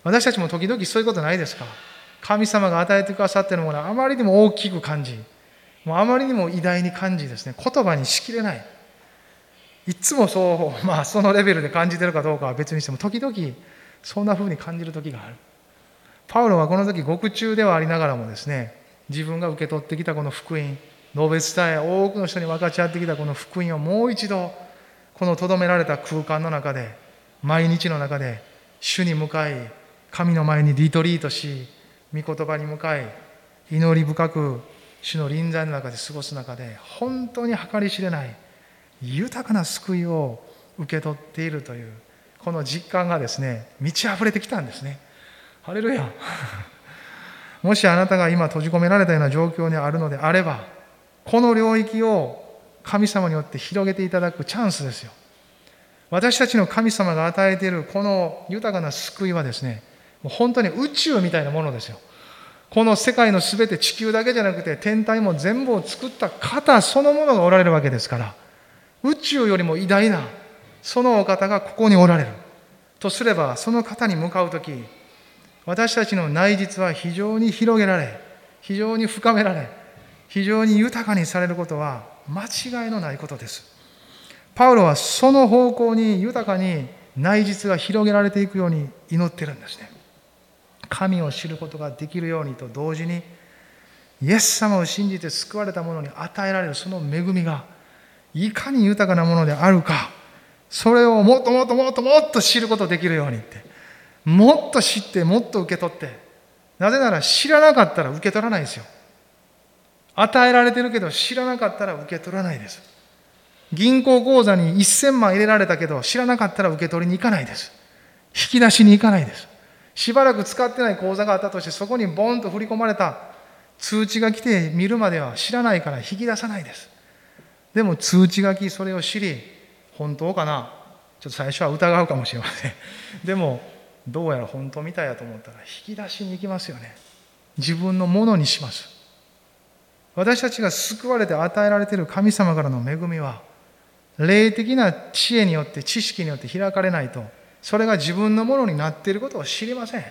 [0.04, 1.65] 私たちも時々そういうことないですか？
[2.21, 5.19] 神様が与えてくださっているものはあまりにも大きく感じ、
[5.86, 8.65] もうあまりにも偉大に感じですね、言葉にしきれない。
[9.88, 13.34] いつもそう、まあ、そのレベルで感じてるかどうかは別にしても時々
[14.04, 15.36] そんな風に感じる時がある
[16.28, 18.76] パウロはこの時獄中ではありながらもですね
[19.08, 20.78] 自分が受け取ってきたこの福音
[21.15, 24.52] 述べ伝え多くの人に分かち合ってきたこの福音をもう一度
[25.13, 26.97] このとどめられた空間の中で
[27.43, 28.41] 毎日の中で
[28.80, 29.71] 主に向かい
[30.12, 31.67] 神の前にリトリートし
[32.13, 33.08] 御言葉に向かい
[33.71, 34.62] 祈り深く
[35.02, 38.36] 主の臨在の中で過ごす中で本当に計り知れない
[39.02, 40.39] 豊かな救いを
[40.78, 41.91] 受け取っているという
[42.39, 45.00] この実感がですね満ち溢れてきたんですね。
[45.62, 46.10] ハレルヤ。
[47.62, 50.63] もしあなたが今閉じ込められたような状況にあるのであれば
[51.26, 55.12] この領域を神様によって広げていただくチャンスですよ。
[56.10, 59.84] 私たちの神様が与えているこの豊かな救いはですね
[60.24, 62.00] もう本当に宇宙みたいなものですよ。
[62.70, 68.36] この世界の全て地球だけじゃなくて天体も全部を作った方そのものがおられるわけですから
[69.04, 70.28] 宇宙よりも偉大な
[70.82, 72.30] そのお方がここにおられる。
[73.00, 74.84] とすればその方に向かう時
[75.65, 78.20] 私たちの内実は非常に広げられ
[78.62, 79.70] 非常に深められ
[80.28, 83.77] 非常に豊かにされることは間違いのないことです。
[84.58, 89.89] パウロはその方向に豊かに内実が広げられていくように祈ってるんですね
[90.89, 93.22] 神を知ることができるようにと同時に
[94.22, 97.65] イエス様を信じて救われた者に与えられるその恵みが
[98.34, 100.12] いかに豊かなものであるか、
[100.70, 103.63] それをもっともっともっともっと知ることできるようにって、
[104.26, 106.20] もっと知って、もっと受け取って、
[106.78, 108.84] なぜなら知らなかったら受け取らないですよ。
[110.15, 112.96] 与えられてるけど知らなかったら受け取らないです。
[113.73, 117.71] 銀行口座に1000万入れられたけど知らなかったら受け取りに行かないです。
[118.36, 119.47] 引き出しに行かないです。
[119.95, 123.17] しばらく使ってない口座があったとしてそこにボンと振り込まれた
[123.77, 126.89] 通知が来て見るまでは知らないから引き出さないです。
[127.73, 129.38] でも通知書きそれを知り
[129.93, 130.73] 本当かな？
[131.19, 132.71] ちょっと最初は疑うかもしれません
[133.25, 133.60] でも
[134.08, 136.95] どうやら本当みたいやと思ったら引き出しに行きますよね
[137.58, 138.88] 自分のものにします
[140.13, 143.41] 私たちが救われて与えられている神様からの恵みは
[144.17, 147.23] 霊的な知恵によって知識によって開かれないと
[147.62, 150.03] それが自分のものになっていることを知りません。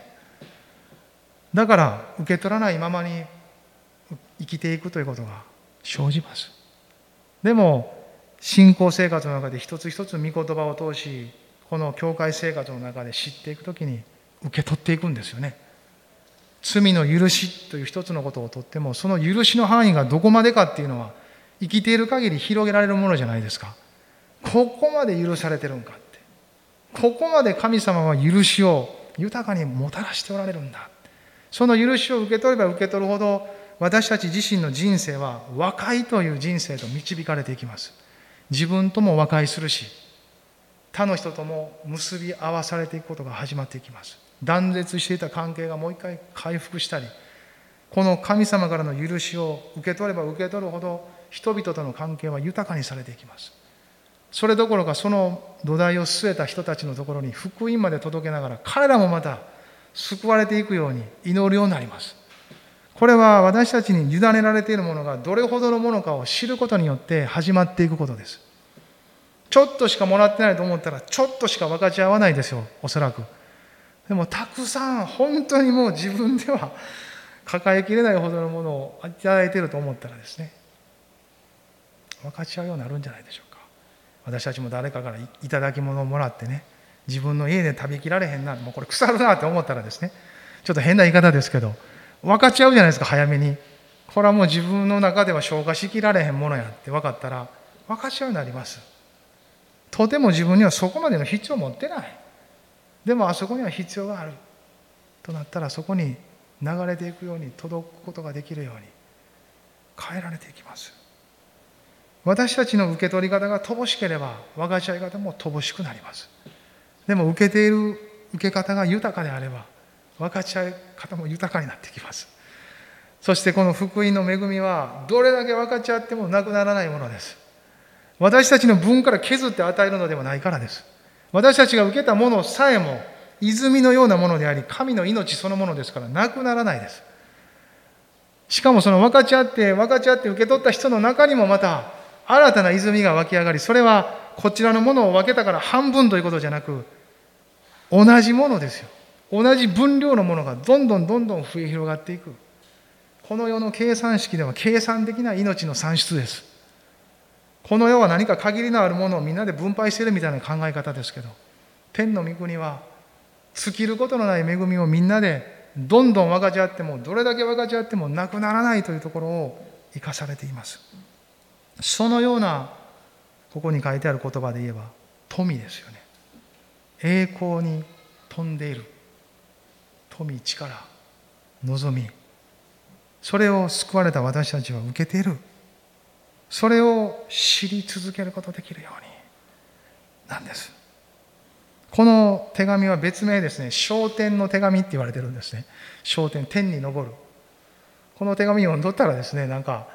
[1.54, 3.24] だから受け取らないままに
[4.38, 5.42] 生きていくということが
[5.82, 6.50] 生じます。
[7.42, 7.96] でも
[8.40, 11.30] 信仰生活の中で一つ一つ御言葉を通し
[11.70, 14.00] この教会生活の中で知っていくときに
[14.42, 15.58] 受け取っていくんですよね。
[16.62, 21.12] 罪の許しという一つのことをとってもその許しの範囲がどこまでかっていうのは
[21.60, 23.74] 生きている限り広げられるものじゃないですか。
[24.52, 26.20] ここまで許されてるんかって。
[26.94, 30.88] ここまで神様は許しを豊かにもたらしておられるんだ。
[31.50, 33.46] その許しを受け取れば受け取るほど
[33.78, 37.92] 私たち自身の人生は和解という人生と導かれていきます。
[38.50, 39.86] 自分とも和解するし
[40.92, 44.18] 他の人とも結び合わされていくことが始まっていきます。
[44.44, 47.06] 断絶していた関係がもう一回回復したり
[47.90, 53.52] この神様からの許しを受け取れば受け取るほど人々との関係は豊かにされていきます。
[54.36, 59.38] それどころかその土台を据えた人たちのところに福音まで届けながら彼らもまた
[59.94, 62.14] 救われていくように祈るようになります。
[62.92, 68.42] これは私たちに委ねられているものがどれほどのものかを知ることによって始まっていくことです。
[69.48, 73.22] ちょっとしかもらってないと思ったらちょっとしか分かち合わないですよおそらく。
[74.06, 76.72] でもたくさん本当にもう自分では
[77.46, 80.52] 抱えきれないほどのものをいただいていると思ったらですね
[82.20, 83.45] 分かち合うようになるんじゃないでしょう
[84.26, 86.64] 私たちも誰かから頂き物をもらってね
[87.06, 90.12] 自分の家で食べきられへんなもうこれ腐るなって思ったらですね
[90.64, 91.74] ちょっと変な言い方ですけど
[92.22, 93.56] 分かっちゃうじゃないですか早めに。
[94.08, 97.48] これはもう自分の中では消化しきられへんものやって分かったら
[97.86, 98.80] 分かっちゃうようになります。
[99.90, 102.18] とても自分にはそこまでの必要を持ってない。
[103.04, 104.32] でもあそこには必要がある。
[105.22, 106.16] となったらそこに
[106.62, 108.86] 流れていくように届くことができるように
[110.00, 111.05] 変えられていきます。
[112.26, 116.28] 私たちの受け取り方が乏しければ分かち合い方も乏しくなります。
[117.06, 117.90] でも受けている
[118.34, 119.64] 受け方が豊かであれば
[120.18, 122.26] 分かち合い方も豊かになってきます。
[123.20, 127.36] そしてこの福音の恵みはどれだけ分かち合ってもなくならないものです。
[128.18, 130.84] 私たちの分から削って与えるのではないからです。
[131.30, 133.00] 私たちが受けたものさえも
[133.40, 137.04] 泉のようなものであり神の命そのものですからなくならないです。
[138.48, 141.95] しかもその分かち合って分かち合って受け取った人の中にもまた
[142.26, 146.84] 新たな泉が湧き上がりそれはこちらのものを分けたから半分ということじゃなく
[147.90, 148.88] 同じものですよ。
[149.30, 152.34] 同じ分量のものがどんどんどんどん増え広がっていく。
[153.22, 156.44] この世の計算式では計算的ない命の産出です。
[157.64, 161.28] この世は何か限りのあるものをみんなで分配してるみたいな考え方ですけど
[161.92, 162.80] 天の御国は
[163.54, 170.78] 尽きることのない恵みをみんなでどんどん分かち合ってもどれだけ分かち合ってもなくならないというところを生かされています。
[171.80, 172.70] そのような
[173.52, 174.82] ここに書いてある言葉で言えば
[175.28, 176.02] 富ですよね。
[177.02, 177.84] 栄光に
[178.28, 178.84] 富んでいる。
[180.10, 180.74] 富力
[181.64, 182.08] 望み。
[183.20, 185.36] それを救われた私たちは受けている。
[186.48, 189.08] それを知り続けることできるように。
[190.28, 190.72] なんです。
[191.90, 193.70] この手紙は別名ですね。
[193.70, 195.66] 昇天の手紙って言われてるんですね。
[196.02, 197.10] 昇天天に昇る。
[198.16, 199.88] この手紙を読んどったらですねなんか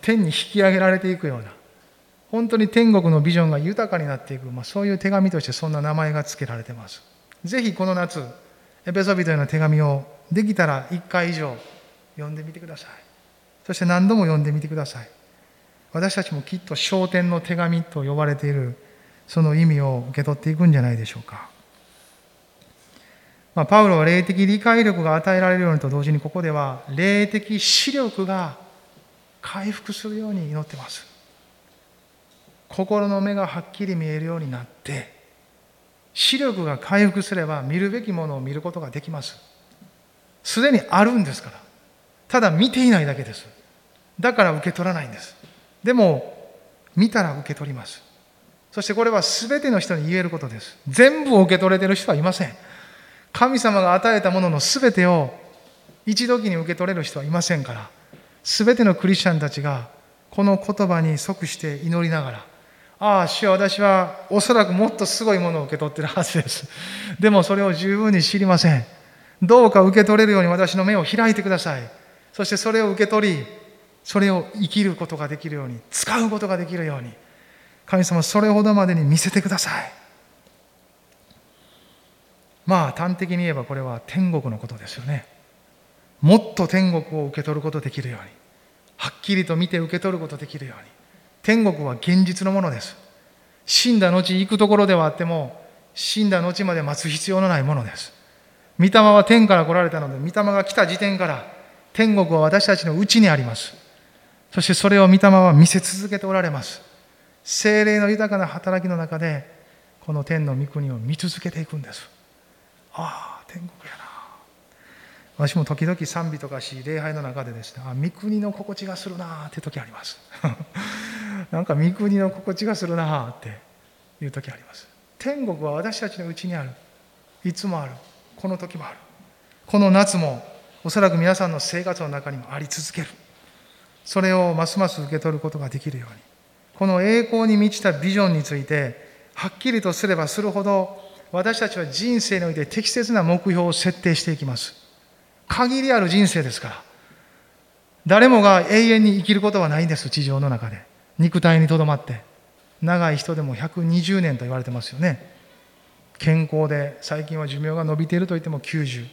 [0.00, 1.52] 天に引き上げられていくような
[2.30, 7.02] 本当に天国のビジョンが豊かになっていく、まあ、そういう手紙としてそんな名前が付けられてます。
[7.44, 8.24] ぜひこの夏
[8.86, 11.56] エペソビトへの手紙をできたら1回以上
[12.16, 12.88] 読んでみてください。
[13.64, 15.08] そして何度も読んでみてください。
[15.92, 18.74] 私たちもきっと昇天の手紙と呼ばれている
[19.28, 21.48] その意味を受け取っていくんじゃないでしょうか。
[23.54, 28.63] まあ、パウロは霊的理解力が与えられるようにと同時にここでは霊的視力が
[29.44, 31.06] 回復するように祈ってます。
[32.68, 35.12] 心の目がはっきり見えるようになって
[36.12, 39.36] 視力が回復すれば見るべきものを見ることができます。
[40.42, 41.60] すでにあるんですから。
[42.28, 43.46] ただ見ていないだけです。
[44.18, 45.36] だから受け取らないんです。
[45.84, 46.34] でも
[46.96, 48.02] 見たら受け取ります
[48.72, 52.52] そしてこれは全ての人に言えることです全部を受け取れてる人はいません
[53.32, 55.32] 神様が与えたものの全てを
[56.06, 57.90] 一時に受け取れる人はいませんから
[58.44, 59.88] 全てのクリスチャンたちが
[60.30, 62.46] この言葉に即して祈りながら
[62.98, 66.68] ああ主は私はおそらくもっとすごいものを受け取ってるはずです。
[67.18, 68.84] でもそれを十分に知りません。
[69.42, 71.82] どうか受け取れるように私の目を開いてください。
[72.32, 73.46] そしてそれを受け取り
[74.04, 77.12] それを生きることができるように使うことができるように
[77.86, 79.92] 神様それほどまでに見せてください。
[82.64, 85.26] まあ端的に言えばこれは天国のことですよね。
[86.24, 88.30] もっと天国を受け取ることできるように。
[88.96, 90.88] はっきりと見て受け取ることできるように。
[91.42, 92.96] 天国は現実のものです。
[93.66, 95.60] 死んだ後行くところではあっても
[95.92, 98.14] 死んだ後まで待つ必要のないものです。
[98.78, 101.44] 御霊は天から来られたので御霊が来た時点から
[101.92, 103.74] 天国は私たちのうちにあります。
[104.50, 106.80] そしてそれを御霊は見せ続けておられます。
[107.42, 109.46] 精霊の豊かな働きの中で
[110.00, 112.08] この天の御国を見続けていくんです。
[112.94, 114.03] ああ天国やな。
[115.36, 120.18] 私も時々賛美とかし礼拝の中でですねあ御国の心地がするなーって時あります。
[121.50, 123.58] なんか御国の心地がするなーって
[124.22, 124.86] いう時あります。
[125.18, 126.70] 天国は私たちのうちにある。
[127.44, 127.92] いつもある。
[128.36, 128.96] この時もある。
[129.66, 130.44] この夏も
[130.84, 133.08] おそらく皆さんの生活の中にもあり続ける。
[134.04, 136.20] それをますます受け取ることができるように。
[136.76, 139.02] この栄光に満ちたビジョンについて
[139.34, 140.98] はっきりとすればするほど
[141.30, 144.83] 私たちは人生において適切な目標を設定していきます。
[145.48, 146.82] 限りある人生ですから。
[148.06, 150.82] 誰もが永遠に生きることはないんです地上の中で。
[151.18, 152.22] 肉体にとどまって。
[152.82, 155.34] 長い人でも120年と言われてますよね。
[156.18, 159.06] 健康で最近は寿命が伸びているといっても90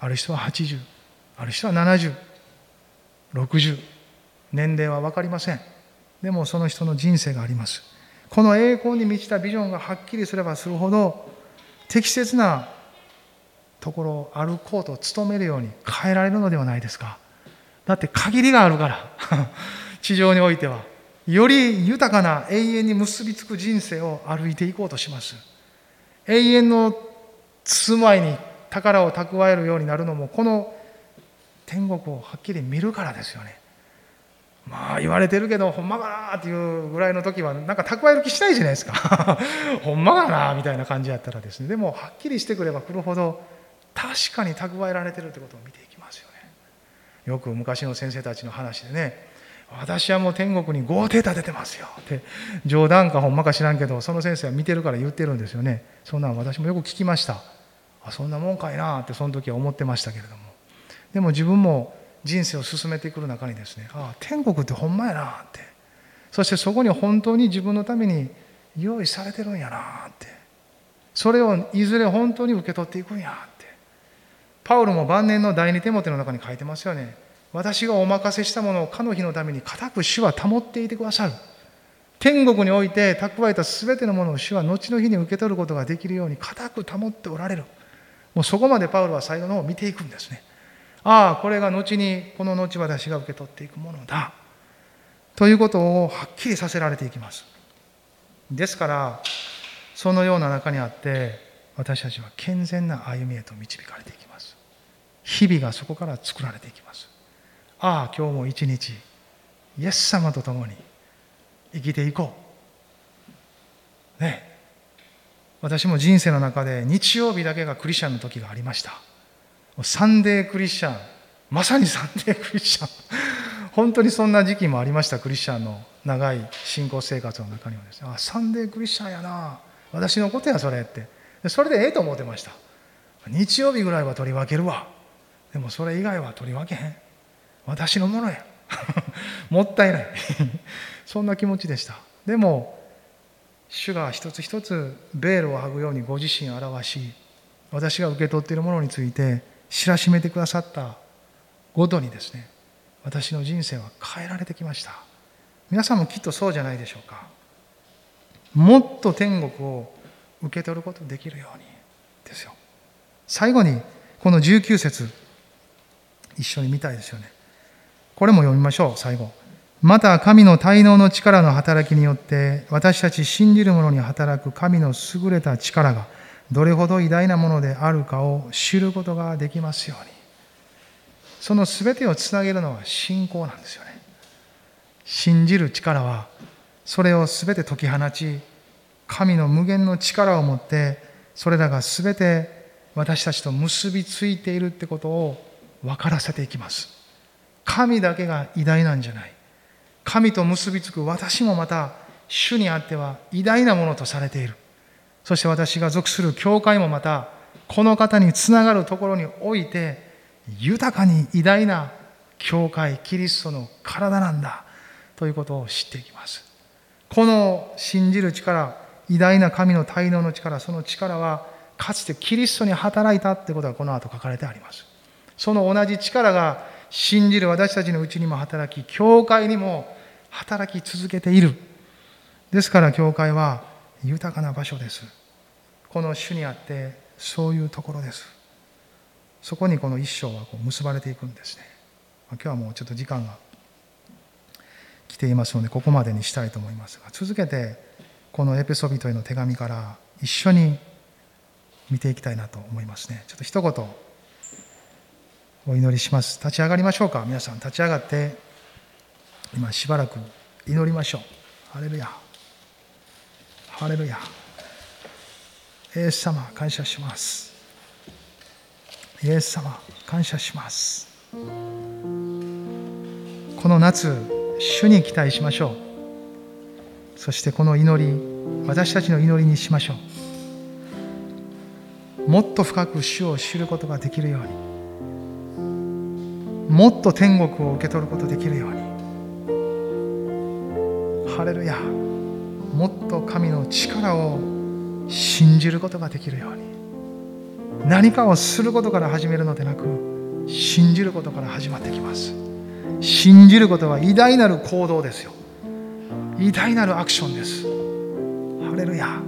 [0.00, 0.80] ある人は80
[1.36, 3.78] ある人は7060
[4.52, 5.60] 年齢は分かりません。
[6.22, 7.82] でもその人の人生があります。
[8.28, 11.28] この栄光に満ちたビジョンがはっきりすればするほど
[11.88, 12.68] 適切な
[13.80, 15.70] ところを歩こうと努めるように
[16.02, 17.18] 変えられるのではないですか。
[17.86, 19.10] だって限りがあるから。
[20.02, 20.78] 地上においては。
[21.26, 25.36] より豊かな永遠に結びつく人生を歩いていこうとします。
[26.26, 26.94] 永遠の
[27.64, 28.36] 住まいに
[28.70, 30.72] 宝を蓄えるようになるのもこの
[31.66, 33.58] 天国をはっきり見るからですよね。
[34.66, 39.38] まあ言われてるけどほんまかなっていうぐらいの時はなんか蓄える気しないじゃないですか。
[39.82, 41.68] ほんまかなみたいな感じやったらですね。
[41.68, 43.40] でもはっきりしてくれば来るほど
[43.94, 46.52] 確かに蓄えられてるってことを見ていきますよね。
[47.26, 49.30] よく昔の先生たちの話でね
[49.78, 52.22] 私はもう天国に豪邸建ててますよって
[52.66, 57.42] 冗談かほんまか知らんけどその先生は見てるから言ってるんですよねそんなん私もよく聞きました
[58.04, 60.42] あそんなもんかいなってその時は思ってましたけれども。
[61.12, 65.60] でも自分も人生を進めてくる中にですねああ天国ってほんまやなって。
[66.30, 68.30] そしてそこに本当に自分のために
[68.78, 70.26] 用意されてるんやなって。
[71.12, 73.46] それをいずれ本当に受け取っていくんや
[74.70, 77.16] パウルも晩年の第二手モテの中に書いてますよね。
[77.52, 81.32] 私がお任せしたものをかの日のために固く主は保っていてくださる。
[82.20, 87.64] 天国において蓄えた全てのものを主は後の日に受け取ることができるように固く保っておられる。
[88.32, 90.40] もうそこまでパウルは最後の方を見ていくんですね。
[91.02, 94.32] ああこれが後にこの後私が受け取っていくものだ。
[95.34, 97.44] ということをはっきりさせられていきます。
[98.52, 99.20] ですから
[99.96, 101.40] そのような中にあって
[101.76, 104.19] 私たちは健全な歩みへと導かれていきます
[105.30, 107.08] 日々がそこから作られていきます。
[107.78, 108.92] ああ今日も一日
[109.78, 110.74] イエス様と共に
[111.72, 112.34] 生きていこ
[114.18, 114.22] う。
[114.22, 114.50] ね。
[115.62, 118.92] 私も人生の中で日曜日だけがクリスチャンの時がありました。
[119.84, 120.96] サンデークリスチャン。
[121.48, 122.88] まさにサンデークリスチャン。
[123.70, 128.08] 本当にそんな時期もありましたクリスチャンの長い信仰生活の中にはですね。
[128.12, 129.60] あサンデークリスチャンやな。
[129.92, 131.06] 私のことやそれって。
[131.48, 132.50] それでええと思ってました。
[133.28, 134.98] 日曜日ぐらいは取り分けるわ。
[135.52, 136.96] でもそれ以外は取り分けへん。
[137.66, 138.44] 私のものや。
[139.50, 140.06] もったいない。
[141.06, 141.98] そんな気持ちでした。
[142.26, 142.78] でも
[143.68, 147.12] 主が一つ一つベールを剥ぐようにご自身を表し
[147.70, 150.96] 私が受け取っているものについて知らしめてくださった
[151.74, 152.50] ごとにですね
[153.04, 154.92] 私の人生は変えられてきました。
[155.70, 157.28] 皆さんもきっとそうじゃないでしょうか。
[158.54, 159.92] もっと天国を
[160.42, 161.64] 受け取ることできるように
[162.24, 162.52] ですよ。
[163.26, 163.80] 最後に
[164.18, 165.08] この19節
[166.38, 167.30] 一緒に見たいですよね。
[168.16, 169.30] これも読みましょう最後。
[169.82, 176.06] また神の滞納の力の働きによって私たち信じる者に働く神の優れた力が
[176.52, 180.10] どれほど偉大なものであるかを知ることができますように。
[181.40, 184.02] その全てをつなげるのは信仰なんですよね。
[185.04, 186.28] 信じる力は
[186.84, 188.38] それを全て解き放ち
[189.06, 190.98] 神の無限の力を持って
[191.34, 192.60] それらが全て
[192.94, 195.49] 私たちと結びついているってことを
[195.82, 196.88] 分からせていきます。
[197.64, 199.32] 神だけが偉大なんじゃない。
[200.04, 201.92] 神と結びつく私もまた
[202.28, 204.54] 主にあっては偉大なものとされている。
[205.24, 207.28] そして私が属する教会もまた
[207.68, 210.10] この方につながるところにおいて
[210.58, 211.92] 豊かに偉大な
[212.38, 214.64] 教会キリストの体なんだ。
[215.16, 216.44] ということを知っていきます。
[217.10, 218.76] この信じる力
[219.08, 224.89] 偉大な神の滞納の力その力はかつてキリストに働いたってことがこの後書かれてあります。
[225.40, 229.88] その同じ力が信じる私たちのうちにも働き教会にも
[230.28, 231.54] 働き続けている。
[232.50, 233.64] ですから教会は
[234.04, 235.02] 豊かな場所です。
[235.88, 238.26] この主にあってそういうところです。
[239.40, 241.64] そこにこの一生はこう結ばれていくんですね。
[242.32, 243.38] 今日はもうちょっと時間が
[245.08, 247.82] 来ていますのでここまでにしたいと思いますが続けて
[248.30, 250.78] このエペソビトへの手紙から一緒に
[251.90, 253.24] 見ていきたいなと思いますね。
[253.26, 254.09] ちょっと一言
[255.70, 256.40] お祈りします。
[256.40, 257.22] 立ち上がりましょうか。
[257.24, 258.34] 皆さん立ち上がって。
[259.54, 260.18] 今しばらく
[260.66, 261.20] 祈りましょう。
[261.72, 262.10] ハレルヤ。
[263.68, 264.18] ハレルヤ。
[265.94, 267.54] イエス様感謝します。
[269.22, 271.06] イエス様感謝します。
[271.30, 271.38] こ
[273.68, 274.12] の夏
[274.58, 275.76] 主に期待しましょ
[277.14, 277.16] う。
[277.16, 278.12] そしてこの祈り
[278.66, 279.94] 私たちの祈りにしましょ
[282.26, 282.28] う。
[282.28, 284.69] もっと深く主を知ることができるように。
[286.70, 288.80] もっと天国を受け取ることができるように。
[291.36, 291.76] ハレルヤ。
[291.76, 294.38] もっと神の力を
[295.08, 296.62] 信じることができるように。
[297.88, 302.32] 何かをすることから始めるのでなく信じることから始まってきます。
[303.00, 305.32] 信じることは偉大なる行動ですよ。
[306.38, 307.64] 偉大なるアクションです。
[308.70, 309.20] ハレルヤ。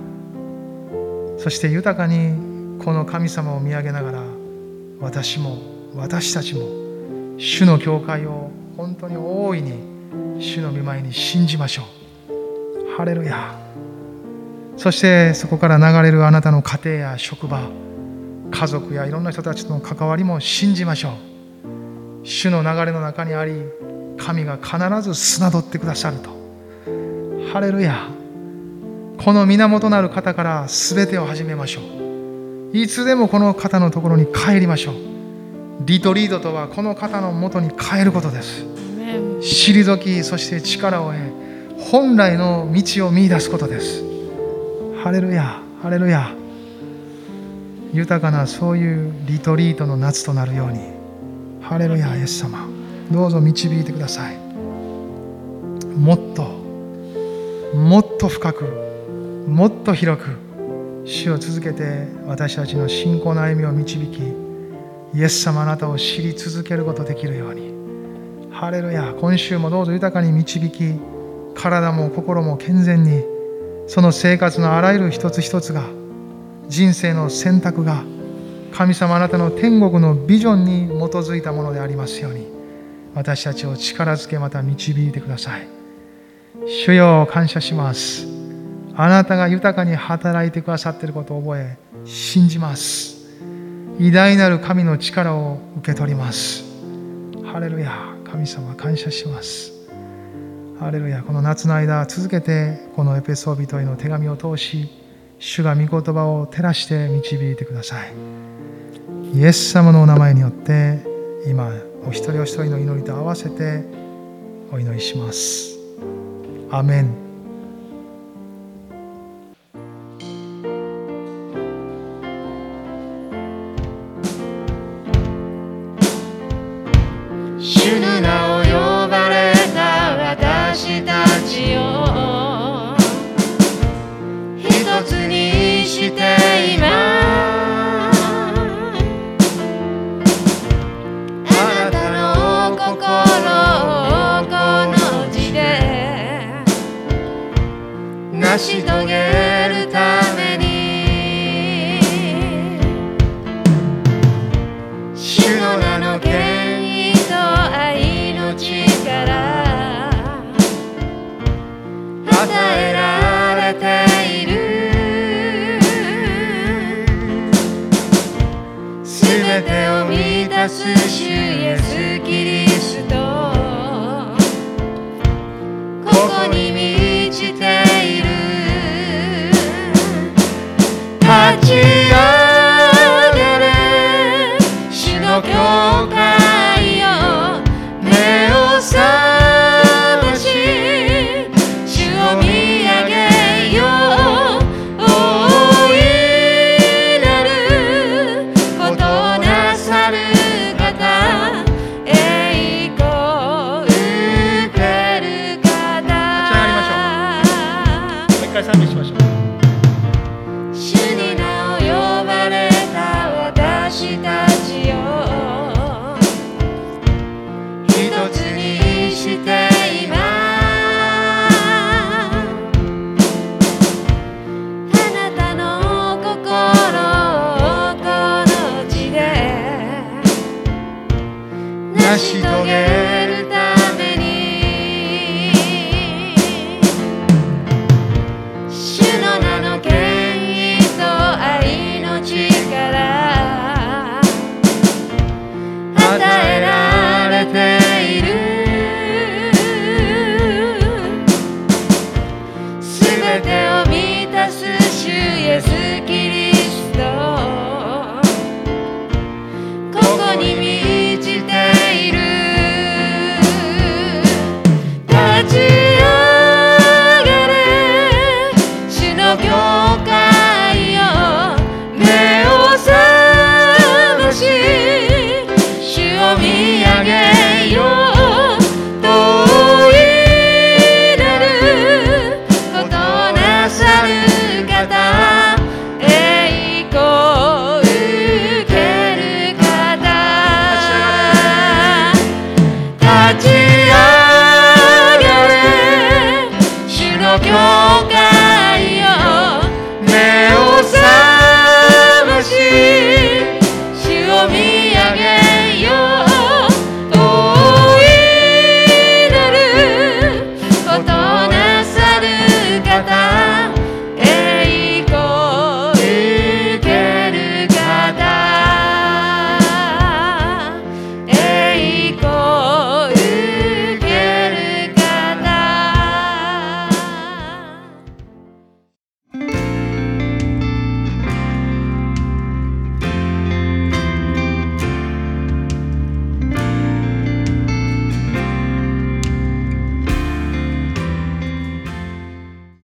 [1.38, 4.22] そして豊かにこの神様を見上げながら
[5.00, 5.58] 私も
[5.96, 6.81] 私たちも
[7.44, 9.72] 主の教会を本当に大いに
[10.38, 11.82] 主の御前に信じましょ
[12.28, 12.96] う。
[12.96, 13.58] ハレルヤ。
[14.76, 17.68] そしてそこから流れるあなたの家庭や職場
[18.52, 21.12] 家族やいろんな人たちとの関わりも信じましょう。
[22.24, 23.64] 主の流れの中にあり
[24.18, 26.30] 神が必ず砂取ってくださると。
[27.52, 28.06] ハレルヤ。
[29.18, 32.78] この源なる方から全てを始めましょう。
[32.78, 35.11] いつでもこの方のところに帰りましょう。
[35.84, 38.64] リトリードとはこの方のもとに帰ることです。
[39.40, 41.18] 退きそして力を得
[41.90, 44.02] 本来の道を見いだすことです。
[45.02, 46.32] ハレルヤハレルヤ。
[47.92, 50.80] 豊かなそういうリトリートの夏となるように。
[51.60, 52.66] ハレルヤイエス様。
[53.10, 54.36] どうぞ導いてください。
[55.96, 56.62] もっと
[57.74, 58.64] もっと深く
[59.48, 60.36] もっと広く
[61.04, 64.41] 主を続けて私たちの信仰の歩みを導き
[65.14, 67.72] イエス様あなたを知り続けることできるように。
[68.50, 69.14] ハレルヤ。
[69.20, 70.94] 今週もどうぞ豊かに導き
[71.54, 73.22] 体も心も健全に
[73.88, 75.84] その生活のあらゆる一つ一つが
[76.68, 78.04] 人生の選択が
[78.72, 82.46] 神様あなたの天国のビジョンに基づいたものでありますように
[83.14, 85.66] 私たちを力づけまた導いてください。
[86.66, 88.26] 主よ感謝します。
[88.94, 93.21] あなたが豊かに働いてくださっていることを覚え信じます。
[93.98, 96.64] 偉大なる神の力を受け取ります。
[97.44, 99.72] ハレルヤ神様感謝します。
[100.80, 104.88] ハレルヤこの夏の間続けてこのエペソー人への手紙を通し
[105.38, 108.12] 主が御言葉を照らして導いてください。
[109.34, 111.00] イエス様のお名前によって
[111.46, 111.70] 今
[112.06, 113.84] お一人お一人の祈りと合わせて
[114.72, 115.78] お祈りします。
[116.70, 117.21] アメン。